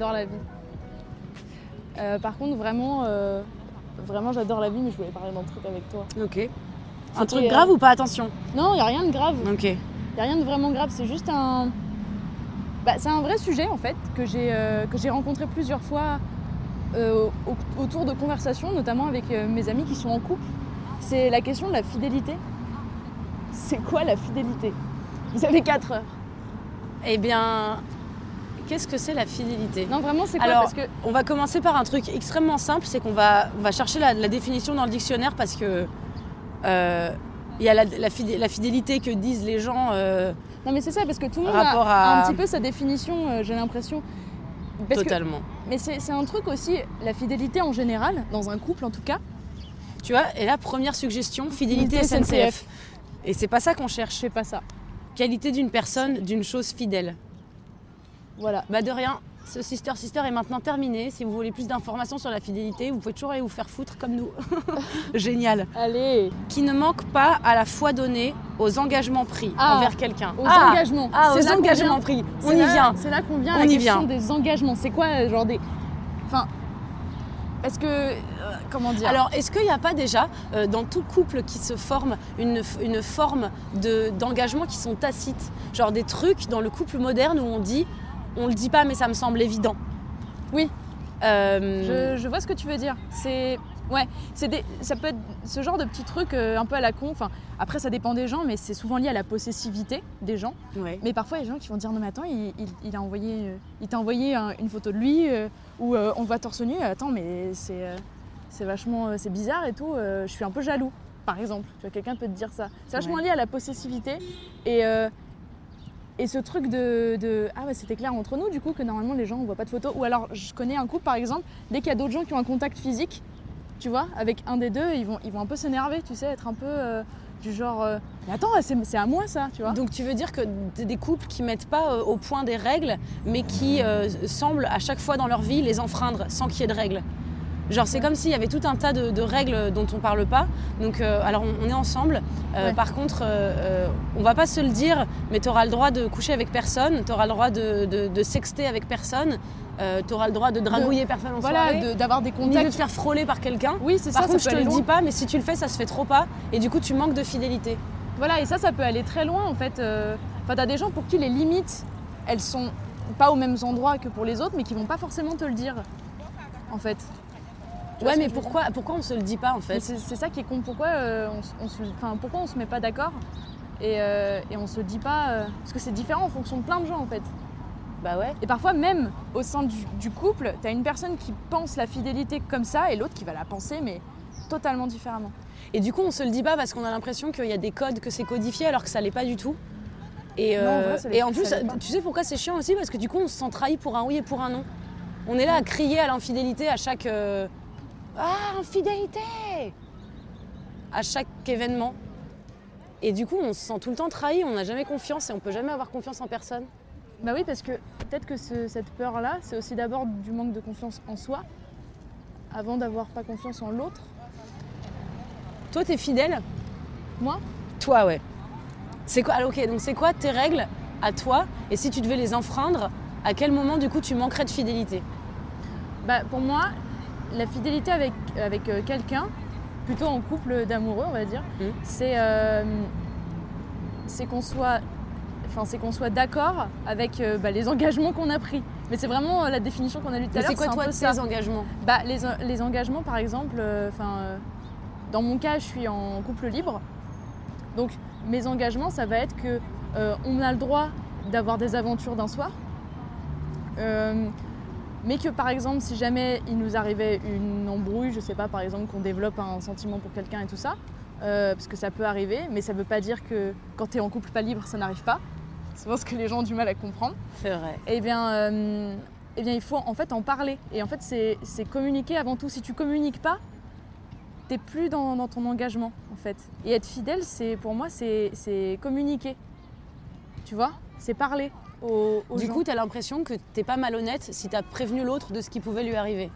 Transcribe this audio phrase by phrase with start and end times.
[0.00, 0.30] J'adore la vie.
[1.98, 3.42] Euh, par contre, vraiment, euh,
[4.06, 6.06] vraiment, j'adore la vie, mais je voulais parler d'un truc avec toi.
[6.22, 6.48] Ok.
[7.18, 7.88] Un truc euh, grave ou pas?
[7.90, 8.28] Attention.
[8.56, 9.36] Non, il n'y a rien de grave.
[9.52, 9.64] Ok.
[9.64, 9.76] Il
[10.14, 11.68] n'y a rien de vraiment grave, c'est juste un.
[12.84, 16.18] Bah, c'est un vrai sujet en fait que j'ai euh, rencontré plusieurs fois
[16.96, 20.42] euh, au- autour de conversations, notamment avec euh, mes amis qui sont en couple.
[21.00, 22.34] C'est la question de la fidélité.
[23.52, 24.72] C'est quoi la fidélité?
[25.34, 26.02] Vous avez 4 heures.
[27.06, 27.78] Eh bien,
[28.66, 29.86] qu'est-ce que c'est la fidélité?
[29.90, 30.46] Non, vraiment, c'est quoi?
[30.46, 33.62] Alors, Parce que On va commencer par un truc extrêmement simple, c'est qu'on va, on
[33.62, 35.84] va chercher la, la définition dans le dictionnaire parce que euh,
[36.64, 39.90] il y a la, la fidé- la fidélité que disent les gens.
[39.92, 40.32] euh,
[40.66, 42.60] non, mais c'est ça, parce que tout le monde a, à- un petit peu sa
[42.60, 43.28] définition.
[43.28, 44.02] euh, j'ai l'impression.
[44.88, 45.40] Que- totalement.
[45.68, 49.02] mais c'est c'est un truc aussi, la fidélité en général, dans un couple en tout
[49.02, 49.18] cas.
[50.02, 52.64] Tu vois, et là, première suggestion, fidélité Fidélité SNCF.
[53.26, 54.16] Et c'est pas ça qu'on cherche.
[54.18, 54.62] fais pas ça.
[55.14, 57.14] Qualité d'une personne, d'une chose fidèle.
[58.38, 58.64] Voilà.
[58.70, 59.20] Bah de rien.
[59.52, 61.10] Ce Sister Sister est maintenant terminé.
[61.10, 63.98] Si vous voulez plus d'informations sur la fidélité, vous pouvez toujours aller vous faire foutre
[63.98, 64.28] comme nous.
[65.14, 65.66] Génial.
[65.76, 70.34] Allez, Qui ne manque pas à la foi donnée aux engagements pris Ah, envers quelqu'un.
[70.38, 71.10] aux Ah, engagements.
[71.12, 72.00] Ah, C'est aux là qu'on engagements vient.
[72.00, 72.24] pris.
[72.44, 72.92] On y là- vient.
[72.94, 74.18] C'est là qu'on vient à On la y question vient.
[74.18, 74.74] des engagements.
[74.76, 75.58] C'est quoi, euh, genre des.
[76.26, 76.46] Enfin.
[77.60, 77.86] Parce que.
[77.86, 78.14] euh,
[78.70, 81.74] comment dire Alors, est-ce qu'il n'y a pas déjà, euh, dans tout couple qui se
[81.74, 83.50] forme, une, une forme
[83.82, 85.50] de- d'engagement qui sont tacites?
[85.74, 87.84] Genre des trucs dans le couple moderne où on dit,
[88.36, 89.76] on le dit pas, mais ça me semble évident.
[90.52, 90.70] Oui.
[91.22, 92.96] Euh, je, je vois ce que tu veux dire.
[93.10, 93.58] C'est.
[93.90, 96.80] Ouais, c'est des, ça peut être ce genre de petits trucs euh, un peu à
[96.80, 97.08] la con.
[97.10, 100.54] Enfin, après, ça dépend des gens, mais c'est souvent lié à la possessivité des gens.
[100.76, 101.00] ouais.
[101.02, 102.68] Mais parfois, il y a des gens qui vont dire non, mais attends, il, il-
[102.84, 105.26] il a envoyé, euh, il t'a envoyé un- une photo de lui
[105.80, 106.76] où on le voit torse nu.
[106.80, 107.96] Attends, mais c'est,
[108.48, 109.94] c'est vachement, c'est bizarre et tout.
[109.96, 110.92] je suis un peu jaloux,
[111.26, 111.66] par exemple.
[111.78, 112.68] Tu vois, quelqu'un peut te dire ça.
[112.86, 113.24] C'est vachement Ouais.
[113.24, 114.18] lié à la possessivité
[114.66, 114.82] et
[116.20, 119.24] et ce truc de, ah ouais, c'était clair entre nous du coup que normalement les
[119.24, 119.92] gens on voit pas de photos.
[119.96, 122.34] Ou alors, je connais un couple par exemple, dès qu'il y a d'autres gens qui
[122.34, 123.22] ont un contact physique,
[123.78, 126.52] tu vois, avec un des deux, ils vont, un peu s'énerver, tu sais, être un
[126.52, 127.02] peu euh,
[127.42, 127.98] du genre, euh,
[128.28, 129.72] mais attends, c'est, à moi ça, tu vois.
[129.72, 130.42] Donc tu veux dire que
[130.76, 133.80] des couples qui mettent pas euh, au point des règles, mais qui
[134.26, 137.02] semblent à chaque fois dans leur vie les enfreindre sans qu'il y ait de règles?
[137.70, 140.26] Genre c'est comme s'il y avait tout un tas de, de règles dont on parle
[140.26, 140.46] pas.
[140.80, 142.20] Donc euh, alors on, on est ensemble.
[142.56, 142.74] Euh, Ouais.
[142.74, 143.26] Par contre, euh,
[143.56, 143.86] euh,
[144.18, 147.04] on va pas se le dire, mais tu auras le droit de coucher avec personne,
[147.06, 149.38] tu auras le droit de, de- de sexter avec personne,
[150.06, 151.80] tu auras le droit de dragouiller personne en voilà, soirée.
[151.80, 152.70] de- d'avoir des Ni de contacts.
[152.70, 153.74] te faire frôler par quelqu'un.
[153.80, 154.76] Oui, c'est Par ça, contre, ça je te le loin.
[154.76, 156.26] dis pas, mais si tu le fais, ça se fait trop pas.
[156.52, 157.78] Et du coup, tu manques de fidélité.
[158.18, 159.78] Voilà, et ça, ça peut aller très loin en fait.
[159.78, 160.16] euh.
[160.44, 161.84] Enfin, t'as des gens pour qui les limites,
[162.26, 162.68] elles sont
[163.16, 165.54] pas aux mêmes endroits que pour les autres, mais qui vont pas forcément te le
[165.54, 165.76] dire,
[166.72, 166.98] en fait.
[168.02, 170.44] Ouais, mais pourquoi, pourquoi on se le dit pas en fait C'est ça qui est
[170.44, 170.60] con.
[170.64, 171.28] Pourquoi, euh,
[171.60, 171.82] on, on se,
[172.20, 173.12] pourquoi on se met pas d'accord
[173.80, 175.30] et, euh, et on se dit pas.
[175.30, 177.22] euh, parce que c'est différent en fonction de plein de gens en fait.
[178.02, 178.32] Bah ouais.
[178.40, 182.40] Et parfois, même au sein du, du couple, t'as une personne qui pense la fidélité
[182.40, 184.00] comme ça et l'autre qui va la penser, mais
[184.48, 185.30] totalement différemment.
[185.74, 187.58] Et du coup, on se le dit pas parce qu'on a l'impression qu'il y a
[187.58, 189.54] des codes, que c'est codifié alors que ça l'est pas du tout.
[190.38, 192.74] Et, Non, en vrai, ça et en plus, ça tu sais pourquoi c'est chiant aussi?
[192.74, 194.64] Parce que du coup, on se sent trahi pour un oui et pour un non.
[195.28, 197.04] On est là à crier à l'infidélité à chaque.
[197.06, 197.46] euh,
[198.22, 199.72] Ah, infidélité
[200.92, 201.94] À chaque événement.
[203.02, 205.32] Et du coup, on se sent tout le temps trahi, on n'a jamais confiance et
[205.32, 206.64] on peut jamais avoir confiance en personne.
[207.22, 210.60] Bah oui, parce que peut-être que ce- cette peur-là, c'est aussi d'abord du manque de
[210.60, 211.42] confiance en soi,
[212.54, 214.02] avant d'avoir pas confiance en l'autre.
[215.72, 216.42] Toi, t'es fidèle?
[217.22, 217.38] Moi?
[217.78, 218.20] Toi, ouais.
[219.06, 220.66] C'est quoi alors, Ok, donc c'est quoi tes règles
[221.00, 222.90] à toi Et si tu devais les enfreindre,
[223.24, 225.02] à quel moment du coup tu manquerais de fidélité?
[226.06, 226.68] Bah pour moi,
[227.32, 229.26] la fidélité avec, avec euh, quelqu'un,
[229.86, 231.64] plutôt en couple d'amoureux, on va dire, Mm.
[231.82, 232.64] c'est euh,
[234.06, 234.80] c'est qu'on soit
[235.46, 238.62] enfin, c'est qu'on soit d'accord avec euh, bah, les engagements qu'on a pris.
[238.90, 240.50] Mais c'est vraiment la définition qu'on a lue tout à l'heure.
[240.50, 241.22] c'est quoi toi tes ça.
[241.22, 241.64] engagements?
[241.86, 243.56] Bah, les, les engagements, par exemple,
[243.88, 244.36] enfin, euh,
[245.12, 246.80] dans mon cas, je suis en couple libre.
[247.76, 247.90] Donc,
[248.28, 249.60] mes engagements, ça va être que
[250.24, 250.88] on a le droit
[251.32, 252.50] d'avoir des aventures d'un soir.
[255.04, 258.60] Mais que par exemple, si jamais il nous arrivait une embrouille, je sais pas, par
[258.60, 260.74] exemple, qu'on développe un sentiment pour quelqu'un et tout ça,
[261.22, 264.00] euh, parce que ça peut arriver, mais ça veut pas dire que quand tu es
[264.00, 265.20] en couple pas libre, ça n'arrive pas.
[265.74, 267.78] C'est ce que les gens ont du mal à comprendre C'est vrai.
[267.86, 268.94] eh bien, euh,
[269.36, 270.58] eh bien, il faut en fait en parler.
[270.72, 272.50] Et en fait, c'est communiquer avant tout.
[272.50, 273.38] Si tu communiques pas,
[274.48, 276.36] t'es plus dans, dans ton engagement, en fait.
[276.66, 279.36] Et être fidèle, c'est pour moi, c'est communiquer.
[280.44, 280.72] Tu vois?
[280.98, 281.50] C'est parler
[281.82, 282.52] aux, aux Du gens.
[282.52, 285.50] coup, tu as l'impression que t'es pas malhonnête si tu as prévenu l'autre de ce
[285.50, 286.30] qui pouvait lui arriver.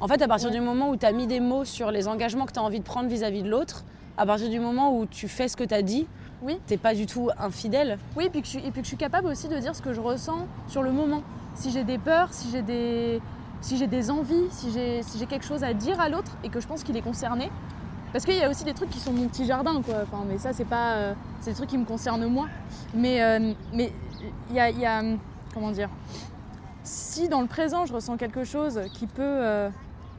[0.00, 0.54] En fait, à partir Ouais.
[0.56, 2.80] du moment où tu as mis des mots sur les engagements que tu as envie
[2.80, 3.84] de prendre vis-à-vis de l'autre,
[4.16, 6.06] à partir du moment où tu fais ce que tu as dit,
[6.42, 6.58] Oui.
[6.66, 7.98] t'es pas du tout infidèle.
[8.16, 9.74] Oui, et puis, que je, suis- et puis que je suis capable aussi de dire
[9.76, 11.22] ce que je ressens sur le moment.
[11.54, 13.20] Si j'ai des peurs, si j'ai des,
[13.60, 16.60] si j'ai des envies, si j'ai si quelque chose à dire à l'autre et que
[16.60, 17.50] je pense qu'il est concerné.
[18.12, 19.94] Parce qu'il y a aussi des trucs qui sont mon petit jardin, quoi.
[20.04, 20.94] Enfin, mais ça, c'est pas.
[20.94, 22.46] euh, c'est des trucs qui me concernent moi.
[22.94, 23.92] Mais euh, mais
[24.50, 25.18] il y a, il y a, hum,
[25.54, 25.88] Comment dire
[26.82, 29.70] Si dans le présent, je ressens quelque chose qui peut euh,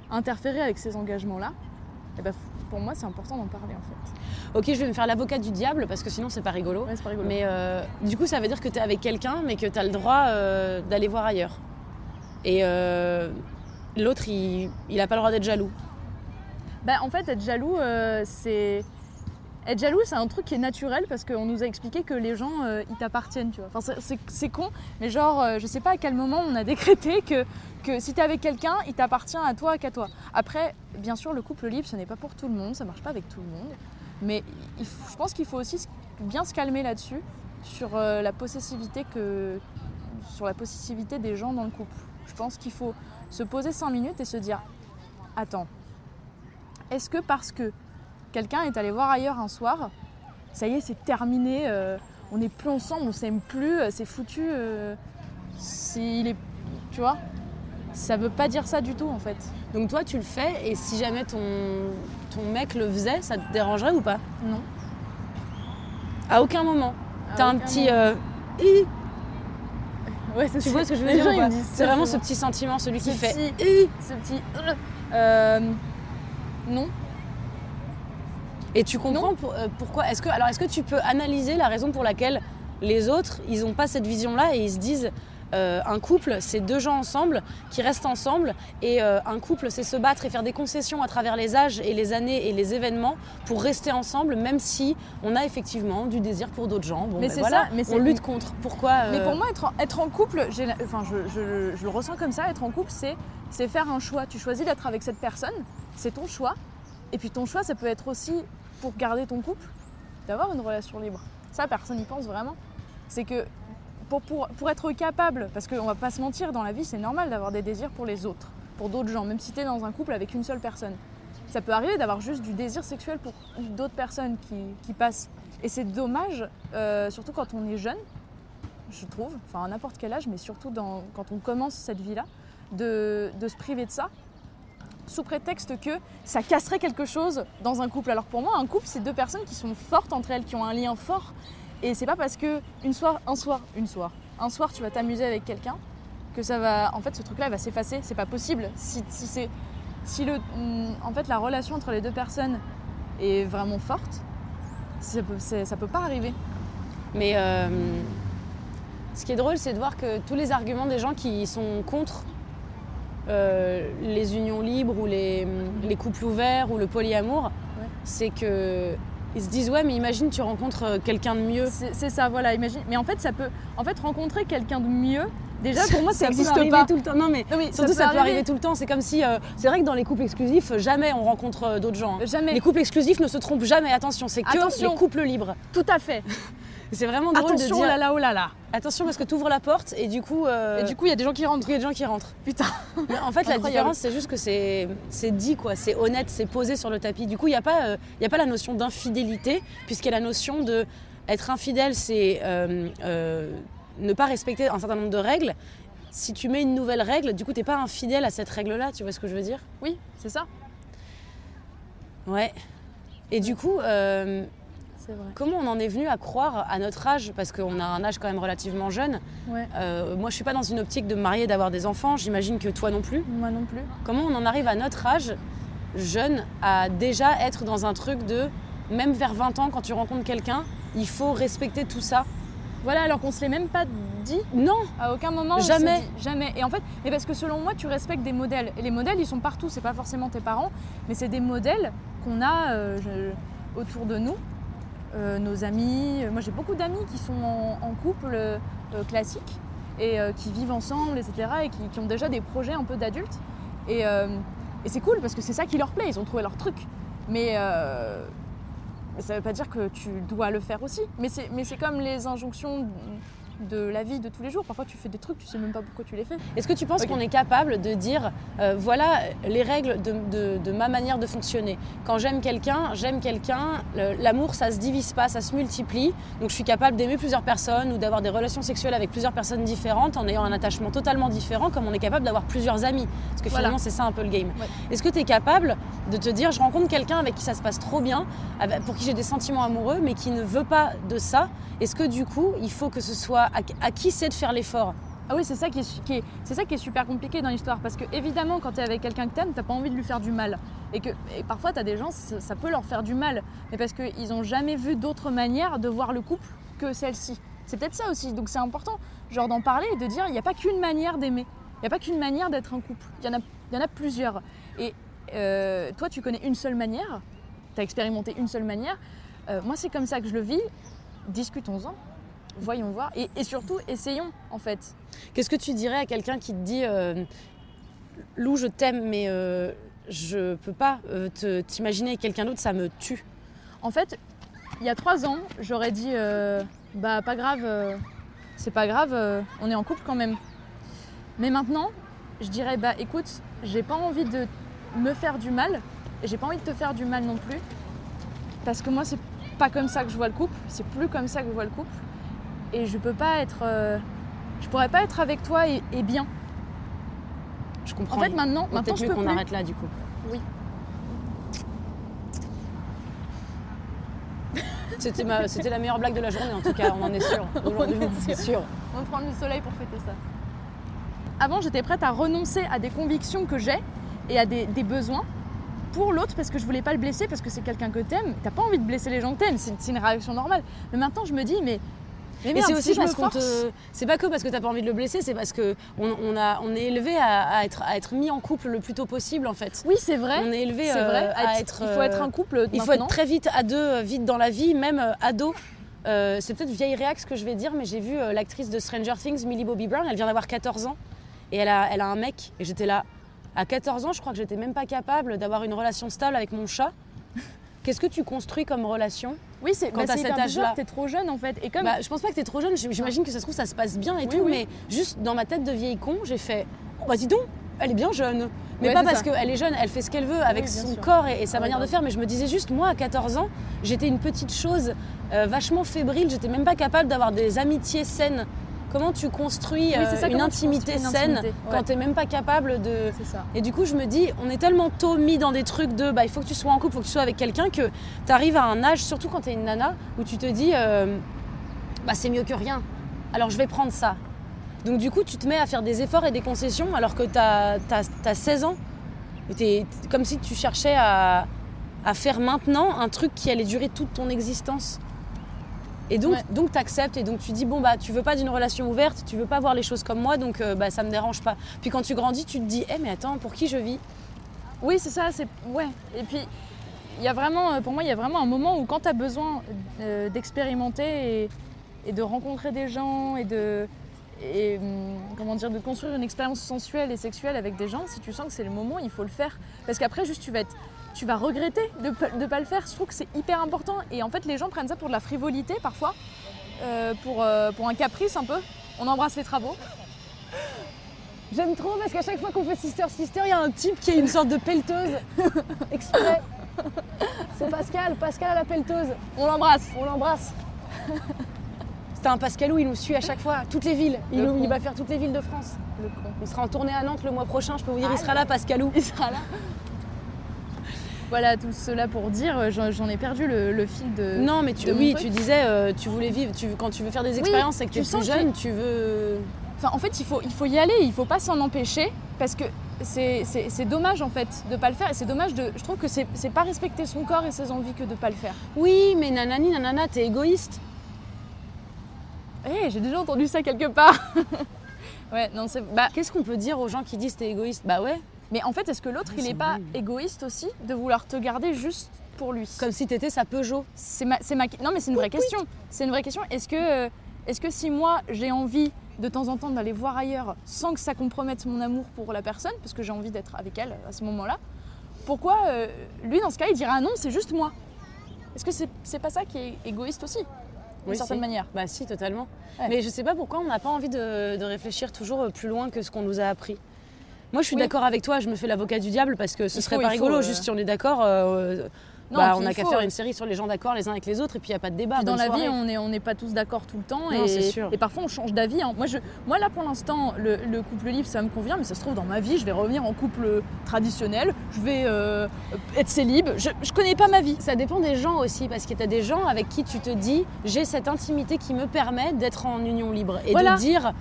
[0.10, 1.52] interférer avec ces engagements-là,
[2.18, 2.34] eh ben,
[2.70, 4.58] pour moi, c'est important d'en parler, en fait.
[4.58, 6.86] Ok, je vais me faire l'avocat du diable parce que sinon c'est pas rigolo.
[6.86, 7.28] Ouais, c'est pas rigolo.
[7.28, 9.78] Mais euh, du coup, ça veut dire que tu es avec quelqu'un, mais que tu
[9.78, 11.60] as le droit euh, d'aller voir ailleurs.
[12.46, 12.62] Et
[13.98, 15.72] l'autre, il, il a pas le droit d'être jaloux.
[16.86, 17.76] Bah, en fait, être jaloux,
[18.24, 18.86] c'est.
[19.68, 22.36] Être jaloux, c'est un truc qui est naturel parce qu'on nous a expliqué que les
[22.36, 23.70] gens, euh, ils t'appartiennent, tu vois.
[23.74, 23.94] Enfin,
[24.28, 24.70] c'est- con,
[25.02, 27.44] mais genre, euh, je sais pas à quel moment on a décrété que,
[27.84, 30.08] que si t'es avec quelqu'un, il t'appartient à toi qu'à toi.
[30.36, 33.02] Après, bien sûr, le couple libre, ce n'est pas pour tout le monde, ça marche
[33.02, 33.74] pas avec tout le monde.
[34.22, 34.44] Mais
[34.80, 35.88] je pense qu'il faut aussi
[36.20, 37.20] bien se calmer là-dessus,
[37.64, 39.60] sur euh, la possessivité que.
[40.36, 41.96] sur la possessivité des gens dans le couple.
[42.28, 42.94] Je pense qu'il faut
[43.32, 44.62] se poser 5 minutes et se dire
[45.36, 45.66] Attends,
[46.92, 47.72] est-ce que parce que
[48.36, 49.90] quelqu'un est allé voir ailleurs un soir,
[50.52, 51.98] ça y est, c'est terminé, euh,
[52.34, 54.94] on n'est plus ensemble, on s'aime plus, euh, c'est foutu, euh,
[55.58, 56.36] c'est- il est,
[56.92, 57.18] tu vois
[57.94, 59.38] Ça veut pas dire ça du tout en fait.
[59.74, 61.38] Donc toi, tu le fais, et si jamais ton,
[62.30, 64.18] ton mec le faisait, ça te dérangerait ou pas?
[64.46, 64.60] Non.
[66.30, 66.94] À aucun moment.
[67.32, 67.88] À T'as un petit.
[67.90, 68.14] euh.
[70.36, 72.18] Ouais, c'est tu vois ce que je veux dire ou pas C'est ça vraiment ce
[72.18, 73.54] petit sentiment, celui qui Ce fait.
[73.56, 73.90] petit- hi.
[74.02, 74.42] ce petit.
[75.14, 75.60] euh,
[76.68, 76.88] non.
[78.76, 81.68] Et tu comprends pour- euh, pourquoi Est-ce que alors est-ce que tu peux analyser la
[81.68, 82.42] raison pour laquelle
[82.82, 85.12] les autres ils n'ont pas cette vision-là et ils se disent
[85.54, 89.84] euh, un couple c'est deux gens ensemble qui restent ensemble et euh, un couple c'est
[89.84, 92.74] se battre et faire des concessions à travers les âges et les années et les
[92.74, 97.08] événements pour rester ensemble même si on a effectivement du désir pour d'autres gens.
[97.08, 98.54] Bon, Mais ben c'est voilà, ça, mais on lutte contre.
[98.62, 100.46] Pourquoi Mais pour moi, être en, être en couple,
[100.84, 103.16] enfin, je, je- je le ressens comme ça, être en couple, c'est,
[103.52, 104.26] c'est faire un choix.
[104.26, 105.54] Tu choisis d'être avec cette personne,
[105.96, 106.56] c'est ton choix.
[107.12, 108.34] Et puis ton choix, ça peut être aussi,
[108.82, 109.68] pour garder ton couple,
[110.28, 111.22] d'avoir une relation libre.
[111.52, 112.56] Ça, personne n'y pense vraiment.
[113.08, 113.46] C'est que
[114.10, 116.98] pour, pour, pour être capable, parce qu'on va pas se mentir, dans la vie, c'est
[116.98, 119.86] normal d'avoir des désirs pour les autres, pour d'autres gens, même si tu es dans
[119.86, 120.94] un couple avec une seule personne.
[121.48, 125.30] Ça peut arriver d'avoir juste du désir sexuel pour d'autres personnes qui, qui passent.
[125.64, 127.98] Et c'est dommage, euh, surtout quand on est jeune,
[128.92, 132.26] je trouve, enfin à n'importe quel âge, mais surtout quand on commence cette vie-là,
[132.72, 134.10] de, de se priver de ça,
[135.08, 135.92] sous prétexte que
[136.24, 138.12] ça casserait quelque chose dans un couple.
[138.12, 140.66] Alors pour moi, un couple, c'est deux personnes qui sont fortes entre elles, qui ont
[140.66, 141.34] un lien fort.
[141.84, 144.90] Et c'est pas parce que une soir, un soir, une soir, un soir, tu vas
[144.90, 145.76] t'amuser avec quelqu'un
[146.36, 148.00] que ça va, en fait, ce truc-là va s'effacer.
[148.02, 148.70] C'est pas possible.
[148.76, 149.50] Si, c'est,
[150.04, 150.38] si le,
[151.04, 152.60] en fait, la relation entre les deux personnes
[153.22, 154.22] est vraiment forte,
[155.00, 156.34] ça peut, peut pas arriver.
[157.14, 157.70] Mais euh,
[159.14, 161.84] ce qui est drôle, c'est de voir que tous les arguments des gens qui sont
[161.86, 162.24] contre
[163.30, 165.48] euh, les unions libres ou les,
[165.84, 167.88] les couples ouverts ou le polyamour, Ouais.
[168.06, 168.94] c'est que
[169.36, 171.66] ils se disent ouais mais imagine tu rencontres euh, quelqu'un de mieux.
[171.92, 172.80] C'est ça, voilà, imagine.
[172.90, 175.24] Mais en fait, ça peut, en fait, rencontrer quelqu'un de mieux,
[175.62, 176.86] déjà pour moi, ça peut n'existe arriver pas.
[176.86, 177.16] tout le temps.
[177.16, 178.76] Non mais Non, mais surtout ça peut, arriver tout le temps.
[178.76, 181.80] C'est comme si euh, c'est vrai que dans les couples exclusifs jamais on rencontre euh,
[181.80, 182.16] d'autres gens.
[182.22, 182.26] hein.
[182.26, 182.54] Jamais.
[182.54, 183.92] Les couples exclusifs ne se trompent jamais.
[183.92, 184.92] Attention, c'est que Attention.
[184.92, 185.56] les couples libres.
[185.74, 186.24] Tout à fait.
[186.92, 188.52] C'est vraiment drôle Attention, de dire là là, oh là là.
[188.72, 191.10] attention parce que tu ouvres la porte et du coup euh, Et du coup, il
[191.10, 191.68] y a des gens qui rentrent.
[191.68, 192.34] il y a des gens qui rentrent.
[192.46, 192.66] Putain.
[193.10, 195.76] Mais en fait, la différence, c'est juste que c'est c'est dit, quoi.
[195.76, 197.26] C'est honnête, c'est posé sur le tapis.
[197.26, 200.12] Du coup, il n'y a, pas, euh, il y a pas la notion d'infidélité, puisqu'il
[200.12, 200.86] y a la notion de
[201.28, 203.52] être infidèle, c'est euh,
[204.00, 205.56] ne pas respecter un certain nombre de règles.
[206.12, 208.92] Si tu mets une nouvelle règle, du coup, tu n'es pas infidèle à cette règle-là,
[208.94, 209.60] tu vois ce que je veux dire?
[209.82, 210.46] Oui, c'est ça.
[212.28, 212.54] Ouais.
[213.32, 214.46] Et du coup, euh,
[215.14, 215.28] vrai.
[215.36, 218.18] Comment on en est venu à croire à notre âge, parce qu'on a un âge
[218.20, 219.20] quand même relativement jeune.
[219.48, 219.68] Ouais.
[219.76, 222.18] euh, moi, je suis pas dans une optique de me marier, d'avoir des enfants.
[222.18, 223.24] J'imagine que toi non plus.
[223.28, 223.82] Moi non plus.
[224.04, 225.36] Comment on en arrive à notre âge,
[225.96, 228.50] jeune, à déjà être dans un truc de,
[228.92, 230.64] même vers 20 ans, quand tu rencontres quelqu'un,
[230.96, 232.26] il faut respecter tout ça?
[232.84, 233.86] Voilà, alors qu'on se l'est même pas
[234.24, 234.42] dit.
[234.54, 235.56] Non, À aucun moment.
[235.58, 236.02] on Jamais.
[236.02, 236.54] dit- jamais.
[236.56, 238.72] Et en fait, mais parce que selon moi, tu respectes des modèles.
[238.78, 239.70] Et les modèles, ils sont partout.
[239.70, 240.72] C'est pas forcément tes parents,
[241.08, 241.92] mais c'est des modèles
[242.24, 244.36] qu'on a euh, je- autour de nous.
[245.14, 246.26] Euh, nos amis.
[246.32, 247.34] Moi, j'ai beaucoup d'amis qui sont
[247.82, 248.58] en, couple euh,
[249.08, 249.60] classique
[249.98, 251.48] et euh, qui vivent ensemble, etc.
[251.64, 253.40] Et qui, ont déjà des projets un peu d'adultes.
[253.88, 256.10] Et, et c'est cool parce que c'est ça qui leur plaît.
[256.10, 256.76] Ils ont trouvé leur truc.
[257.30, 257.54] Mais
[259.20, 261.02] ça veut pas dire que tu dois le faire aussi.
[261.20, 262.88] Mais c'est comme les injonctions
[263.62, 264.64] de la vie de tous les jours.
[264.66, 266.36] Parfois, tu fais des trucs, tu sais même pas pourquoi tu les fais.
[266.56, 270.58] Est-ce que tu penses qu'on est capable de dire, euh, voilà les règles de, de-
[270.64, 273.84] de ma manière de fonctionner Quand j'aime quelqu'un, j'aime quelqu'un,
[274.20, 276.14] l'amour ça se divise pas, ça se multiplie.
[276.42, 279.64] Donc je suis capable d'aimer plusieurs personnes ou d'avoir des relations sexuelles avec plusieurs personnes
[279.64, 283.08] différentes en ayant un attachement totalement différent, comme on est capable d'avoir plusieurs amis.
[283.30, 283.58] Parce que Voilà.
[283.64, 284.48] finalement c'est ça un peu le game.
[284.60, 284.68] Ouais.
[284.92, 285.78] Est-ce que tu es capable
[286.12, 288.26] de te dire, je rencontre quelqu'un avec qui ça se passe trop bien,
[288.86, 291.50] pour qui j'ai des sentiments amoureux, mais qui ne veut pas de ça?
[291.82, 293.45] Est-ce que du coup, il faut que ce soit
[293.82, 294.94] à, qui c'est de faire l'effort
[295.30, 297.80] Ah oui, c'est ça qui est, c'est ça qui est super compliqué dans l'histoire.
[297.80, 300.04] Parce que évidemment, quand tu es avec quelqu'un que t'aimes, t'as pas envie de lui
[300.04, 300.60] faire du mal.
[300.94, 301.10] Et que
[301.48, 303.44] parfois, tu as des gens, ça, peut leur faire du mal.
[303.72, 306.48] Mais parce qu'ils ont jamais vu d'autre manière de voir le couple
[306.78, 307.40] que celle-ci.
[307.66, 308.34] C'est peut-être ça aussi.
[308.34, 309.00] Donc c'est important,
[309.32, 311.46] genre d'en parler et de dire, il n'y a pas qu'une manière d'aimer.
[311.78, 313.06] Il n'y a pas qu'une manière d'être un couple.
[313.22, 313.42] Il y, en a-
[313.74, 314.42] y en a plusieurs.
[314.80, 314.94] Et
[315.34, 317.22] euh, toi, tu connais une seule manière.
[317.74, 318.98] Tu as expérimenté une seule manière.
[319.50, 320.62] Euh, moi, c'est comme ça que je le vis.
[321.28, 321.94] Discutons-en.
[322.60, 323.12] Voyons voir.
[323.16, 324.96] Et, et surtout, essayons, en fait.
[325.34, 327.26] Qu'est-ce que tu dirais à quelqu'un qui te dit euh,
[328.38, 329.72] Lou, je t'aime, mais euh,
[330.10, 331.30] je peux pas euh,
[331.68, 333.24] t'imaginer quelqu'un d'autre, ça me tue?
[333.82, 334.18] En fait,
[334.80, 336.12] il y a trois ans, j'aurais dit
[336.96, 338.00] bah pas grave,
[338.56, 340.38] c'est pas grave, on est en couple quand même.
[341.38, 341.92] Mais maintenant,
[342.42, 344.48] je dirais bah écoute, j'ai pas envie de
[344.98, 345.82] me faire du mal
[346.24, 347.60] et j'ai pas envie de te faire du mal non plus
[348.64, 349.20] parce que moi c'est
[349.60, 351.66] pas comme ça que je vois le couple, c'est plus comme ça que je vois
[351.66, 351.92] le couple
[352.76, 353.98] et je peux pas être, euh,
[354.62, 356.26] je pourrais pas être avec toi et, et bien.
[357.86, 358.18] Je comprends.
[358.18, 359.30] En fait maintenant, maintenant peut-être je mieux peux qu'on plus.
[359.32, 359.86] arrête là du coup.
[360.32, 360.40] Oui.
[365.00, 367.20] C'était ma- c'était la meilleure blague de la journée en tout cas, on en est
[367.20, 367.46] sûr.
[367.66, 368.62] Aujourd'hui, On est c'est sûr.
[368.94, 370.14] On va prendre le soleil pour fêter ça.
[371.40, 373.78] Avant, j'étais prête à renoncer à des convictions que j'ai
[374.30, 375.24] et à des, des besoins
[375.92, 378.36] pour l'autre parce que je voulais pas le blesser parce que c'est quelqu'un que t'aimes.
[378.42, 380.64] T'as pas envie de blesser les gens que t'aimes, c'est c'est une réaction normale.
[380.92, 381.80] Mais maintenant, je me dis, mais.
[382.44, 383.70] Mais Et c'est aussi si parce qu'on te.
[383.92, 386.16] C'est pas que parce que t'as pas envie de le blesser, c'est parce que on,
[386.22, 388.94] on a, on est élevé à, à être, à être mis en couple le plus
[388.94, 389.84] tôt possible en fait.
[389.86, 390.40] Oui, c'est vrai.
[390.44, 391.34] On est élevé euh, vrai.
[391.36, 391.82] à être.
[391.82, 392.68] il faut être euh, un couple.
[392.74, 395.54] Il faut être très vite à deux, vite dans la vie, même euh, ado.
[396.06, 398.70] Euh, c'est peut-être vieille réac ce que je vais dire, mais j'ai vu euh, l'actrice
[398.70, 400.98] de Stranger Things, Millie Bobby Brown, elle vient d'avoir 14 ans
[401.52, 402.52] et elle a, elle a un mec.
[402.60, 403.04] Et j'étais là,
[403.56, 406.52] à 14 ans, je crois que j'étais même pas capable d'avoir une relation stable avec
[406.52, 406.92] mon chat.
[407.86, 410.74] Qu'est-ce que tu construis comme relation Oui, c'est quand bah, c'est cet âge-là.
[410.76, 411.56] T'es trop jeune en fait.
[411.64, 411.84] Et comme.
[411.84, 413.76] bah, Je pense pas que t'es trop jeune, j'imagine que ça se trouve ça se
[413.76, 414.52] passe bien et Oui, tout, oui.
[414.52, 416.66] mais juste dans ma tête de vieille con, j'ai fait,
[417.00, 417.42] oh bah dis donc,
[417.80, 418.50] elle est bien jeune.
[418.82, 420.88] Mais Ouais, pas parce qu'elle est jeune, elle fait ce qu'elle veut avec Oui, son
[420.94, 421.00] sûr.
[421.00, 422.02] corps et, et sa Ah ouais, manière de faire.
[422.02, 423.48] Mais je me disais juste, moi, à 14 ans,
[423.84, 424.94] j'étais une petite chose
[425.32, 426.30] euh, vachement fébrile.
[426.30, 428.46] J'étais même pas capable d'avoir des amitiés saines.
[428.96, 431.84] Comment tu construis Oui, euh, ça, une tu intimité construis une saine quand ouais.
[431.84, 433.12] t'es même pas capable de.
[433.26, 433.44] Ça.
[433.54, 436.12] Et du coup, je me dis, on est tellement tôt mis dans des trucs de,
[436.12, 437.70] bah, il faut que tu sois en couple, il faut que tu sois avec quelqu'un,
[437.70, 437.90] que
[438.26, 440.72] tu arrives à un âge, surtout quand tu es une nana, où tu te dis,
[440.74, 441.18] euh,
[442.08, 442.82] bah, c'est mieux que rien.
[443.34, 444.16] Alors je vais prendre ça.
[444.86, 447.24] Donc du coup, tu te mets à faire des efforts et des concessions alors que
[447.24, 448.76] tu as, 16 ans.
[450.10, 451.48] Comme si tu cherchais à,
[452.06, 455.02] à faire maintenant un truc qui allait durer toute ton existence.
[456.12, 456.44] Et donc, Ouais.
[456.52, 459.24] donc tu acceptes et donc tu dis bon bah tu veux pas d'une relation ouverte,
[459.26, 461.56] tu veux pas voir les choses comme moi donc euh, bah ça me dérange pas.
[461.82, 463.98] Puis quand tu grandis, tu te dis eh mais attends pour qui je vis?
[464.84, 465.88] Oui, c'est ça, c'est ouais.
[466.18, 466.38] Et puis
[467.18, 469.00] il y a vraiment euh, pour moi, il y a vraiment un moment où quand
[469.00, 469.64] tu as besoin
[470.02, 471.50] euh, d'expérimenter et,
[472.06, 473.88] et de rencontrer des gens et de
[474.44, 478.20] et hum, comment dire de construire une expérience sensuelle et sexuelle avec des gens, si
[478.20, 479.58] tu sens que c'est le moment, il faut le faire
[479.88, 480.76] parce qu'après juste tu vas être
[481.16, 482.82] tu vas regretter de ne pas le faire.
[482.88, 485.14] Je trouve que c'est hyper important et en fait les gens prennent ça pour de
[485.14, 486.14] la frivolité parfois,
[486.84, 488.60] euh, pour, euh, pour un caprice un peu.
[489.00, 489.76] On embrasse les travaux.
[491.54, 494.00] J'aime trop parce qu'à chaque fois qu'on fait Sister Sister, il y a un type
[494.00, 495.18] qui est une sorte de pelleteuse
[495.92, 496.42] exprès.
[497.58, 499.08] C'est Pascal, Pascal à la pelleteuse.
[499.38, 499.88] On l'embrasse.
[499.98, 500.54] On l'embrasse.
[502.16, 504.20] C'était un Pascalou, il nous suit à chaque fois, toutes les villes.
[504.34, 505.74] Il, nous- il va faire toutes les villes de France.
[506.02, 506.30] Le con.
[506.42, 508.34] On sera en tournée à Nantes le mois prochain, je peux vous dire, il sera
[508.34, 508.92] là, Pascalou.
[508.96, 509.38] Il sera là.
[511.30, 514.38] Voilà, tout cela pour dire, euh, j'en ai perdu le, le fil de.
[514.38, 517.24] Non, mais tu, oui, tu disais, euh, tu voulais vivre, tu, quand tu veux faire
[517.24, 519.40] des expériences et que tu es que- jeune, tu veux.
[519.78, 522.56] Enfin, en fait, il faut, il faut y aller, il faut pas s'en empêcher parce
[522.56, 522.64] que
[523.02, 523.44] c'est
[523.90, 525.72] dommage en fait de pas le faire et c'est dommage de.
[525.76, 528.30] Je trouve que c'est c'est pas respecter son corps et ses envies que de pas
[528.30, 528.54] le faire.
[528.78, 530.80] Oui, mais nanani, nanana, t'es égoïste.
[532.68, 534.18] Eh, j'ai déjà entendu ça quelque part.
[535.34, 535.82] ouais, non, c'est.
[535.94, 537.84] Bah, Qu'est-ce qu'on peut dire aux gens qui disent t'es égoïste?
[537.86, 538.20] Bah ouais,
[538.52, 541.26] mais en fait, est-ce que l'autre, Ouais, il c'est est pas égoïste aussi de vouloir
[541.26, 542.68] te garder juste pour lui?
[542.80, 543.86] Comme si t'étais sa Peugeot.
[543.96, 544.38] C'est ma,
[544.84, 545.60] non mais c'est une vraie question.
[545.90, 546.42] C'est une vraie question.
[546.52, 546.76] Est-ce que,
[547.06, 547.10] euh,
[547.48, 551.00] est-ce que si moi j'ai envie de temps en temps d'aller voir ailleurs sans que
[551.00, 554.12] ça compromette mon amour pour la personne, parce que j'ai envie d'être avec elle à
[554.12, 554.58] ce moment-là,
[555.26, 555.88] pourquoi euh,
[556.24, 557.72] lui dans ce cas il dirait ah non c'est juste moi?
[558.56, 558.72] Est-ce que
[559.04, 560.48] c'est, pas ça qui est égoïste aussi d'une
[561.12, 561.42] Oui, certaine si.
[561.42, 561.66] manière?
[561.74, 562.48] Bah si, totalement.
[562.80, 562.88] Ouais.
[562.90, 565.68] Mais je sais pas pourquoi on n'a pas envie de, de réfléchir toujours euh, plus
[565.68, 566.78] loin que ce qu'on nous a appris.
[567.54, 567.82] Moi, je suis Oui.
[567.82, 570.02] d'accord avec toi, je me fais l'avocat du diable parce que ce Il serait faut,
[570.02, 571.88] pas faut, rigolo, euh, juste si on est d'accord, euh,
[572.32, 574.26] Non, bah, on n'a qu'à faire une série sur les gens d'accord les uns avec
[574.26, 575.18] les autres et puis il n'y a pas de débat.
[575.18, 577.30] Puis dans la vie, on n'est on pas tous d'accord tout le temps.
[577.32, 577.88] Non, et, sûr.
[577.92, 578.82] et parfois, on change d'avis.
[578.82, 578.94] hein.
[578.98, 581.78] Moi, je, moi, là, pour l'instant, le, le couple libre, ça me convient.
[581.78, 584.54] Mais ça se trouve, dans ma vie, je vais revenir en couple traditionnel.
[584.72, 585.48] Je vais euh,
[585.96, 586.50] être célib.
[586.58, 587.56] Je ne connais pas ma vie.
[587.60, 590.10] Ça dépend des gens aussi, parce que tu as des gens avec qui tu te
[590.10, 593.76] dis j'ai cette intimité qui me permet d'être en union libre et Voilà.
[593.76, 594.14] de dire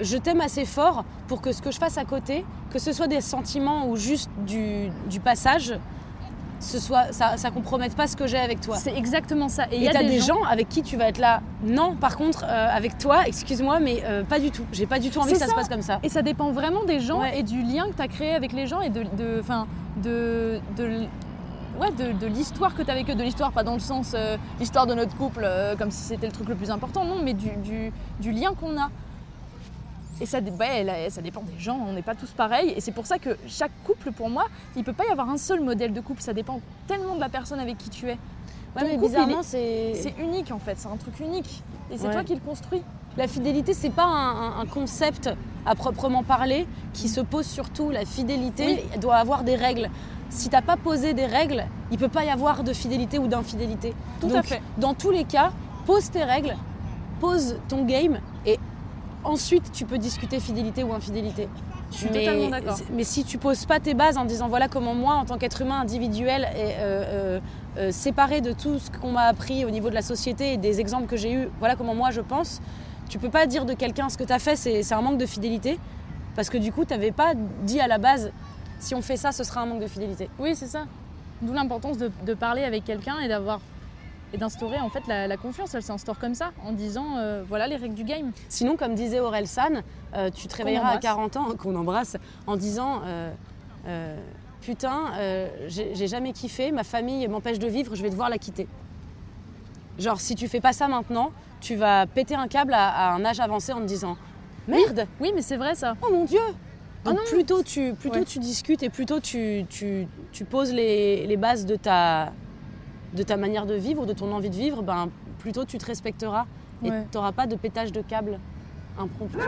[0.00, 3.06] je t'aime assez fort pour que ce que je fasse à côté, que ce soit
[3.08, 5.74] des sentiments ou juste du, du passage,
[6.60, 8.76] ce soit, ça, ça compromette pas ce que j'ai avec toi.
[8.76, 9.66] C'est exactement ça.
[9.70, 11.40] Et il y a t'as des, des gens avec qui tu vas être là.
[11.64, 14.64] Non, par contre, euh, avec toi, excuse-moi, mais euh, pas du tout.
[14.72, 15.52] J'ai pas du tout envie que ça, ça.
[15.52, 16.00] se passe comme ça.
[16.02, 17.38] Et ça dépend vraiment des gens Ouais.
[17.38, 19.40] et du lien que tu as créé avec les gens et de, de,
[20.02, 21.02] de, de,
[21.80, 23.14] ouais, de, de l'histoire que tu as avec eux.
[23.14, 26.26] De l'histoire, pas dans le sens euh, l'histoire de notre couple euh, comme si c'était
[26.26, 28.90] le truc le plus important, non, mais du, du, du lien qu'on a.
[30.20, 32.70] Et ça, ouais, dépend des gens, on n'est pas tous pareils.
[32.76, 34.46] Et c'est pour ça que chaque couple, pour moi,
[34.76, 36.22] il peut pas y avoir un seul modèle de couple.
[36.22, 38.12] Ça dépend tellement de la personne avec qui tu es.
[38.12, 39.94] Ouais, Ton mais couple, bizarrement, c'est.
[39.94, 41.62] C'est unique en fait, c'est un truc unique.
[41.90, 42.12] Et c'est Ouais.
[42.12, 42.82] toi qui le construis.
[43.16, 45.28] La fidélité, c'est pas un, concept
[45.66, 47.90] à proprement parler qui se pose surtout.
[47.90, 49.90] La fidélité doit avoir des règles.
[50.30, 53.94] Si t'as pas posé des règles, il peut pas y avoir de fidélité ou d'infidélité.
[54.20, 54.62] Tout à fait.
[54.76, 55.50] Dans tous les cas,
[55.84, 56.54] pose tes règles,
[57.18, 58.20] pose ton game
[59.24, 61.48] ensuite tu peux discuter fidélité ou infidélité.
[61.90, 62.78] Je suis mais, totalement d'accord.
[62.92, 65.62] Mais si tu poses pas tes bases en disant voilà comment moi, en tant qu'être
[65.62, 67.40] humain individuel et euh, euh,
[67.78, 70.80] euh, séparé de tout ce qu'on m'a appris au niveau de la société et des
[70.80, 72.60] exemples que j'ai eus, voilà comment moi je pense,
[73.08, 75.18] tu peux pas dire de quelqu'un ce que tu as fait, c'est c'est un manque
[75.18, 75.78] de fidélité.
[76.36, 77.32] Parce que du coup, tu n'avais pas
[77.64, 78.30] dit à la base
[78.78, 80.30] si on fait ça, ce sera un manque de fidélité.
[80.38, 80.84] Oui, c'est ça.
[81.42, 83.60] D'où l'importance de, de parler avec quelqu'un et d'avoir
[84.32, 85.74] et d'instaurer en fait la, la confiance.
[85.74, 88.32] Elle s'instaure comme ça, en disant euh, voilà les règles du game.
[88.48, 89.82] Sinon, comme disait Aurel San,
[90.14, 91.02] euh, tu te réveilleras à embrasse.
[91.02, 94.16] 40 ans, qu'on embrasse, en disant euh,
[94.60, 95.12] Putain,
[95.68, 98.66] j'ai jamais kiffé, ma famille m'empêche de vivre, je vais devoir la quitter.
[99.98, 103.24] Genre, si tu fais pas ça maintenant, tu vas péter un câble à, à un
[103.24, 104.16] âge avancé en te disant
[104.66, 105.94] Merde, Oui, mais c'est vrai ça.
[106.02, 106.38] oh mon Dieu
[107.04, 107.22] Ah Donc, non.
[107.30, 108.24] plus tôt tu, plus tôt Ouais.
[108.24, 112.32] tu discutes et plus tôt tu, tu, tu poses les, les bases de ta,
[113.12, 115.86] de ta manière de vivre ou de ton envie de vivre, ben, plutôt tu te
[115.86, 116.46] respecteras
[116.84, 118.38] et tu n'auras pas de pétage de câble
[118.98, 119.38] impromptu.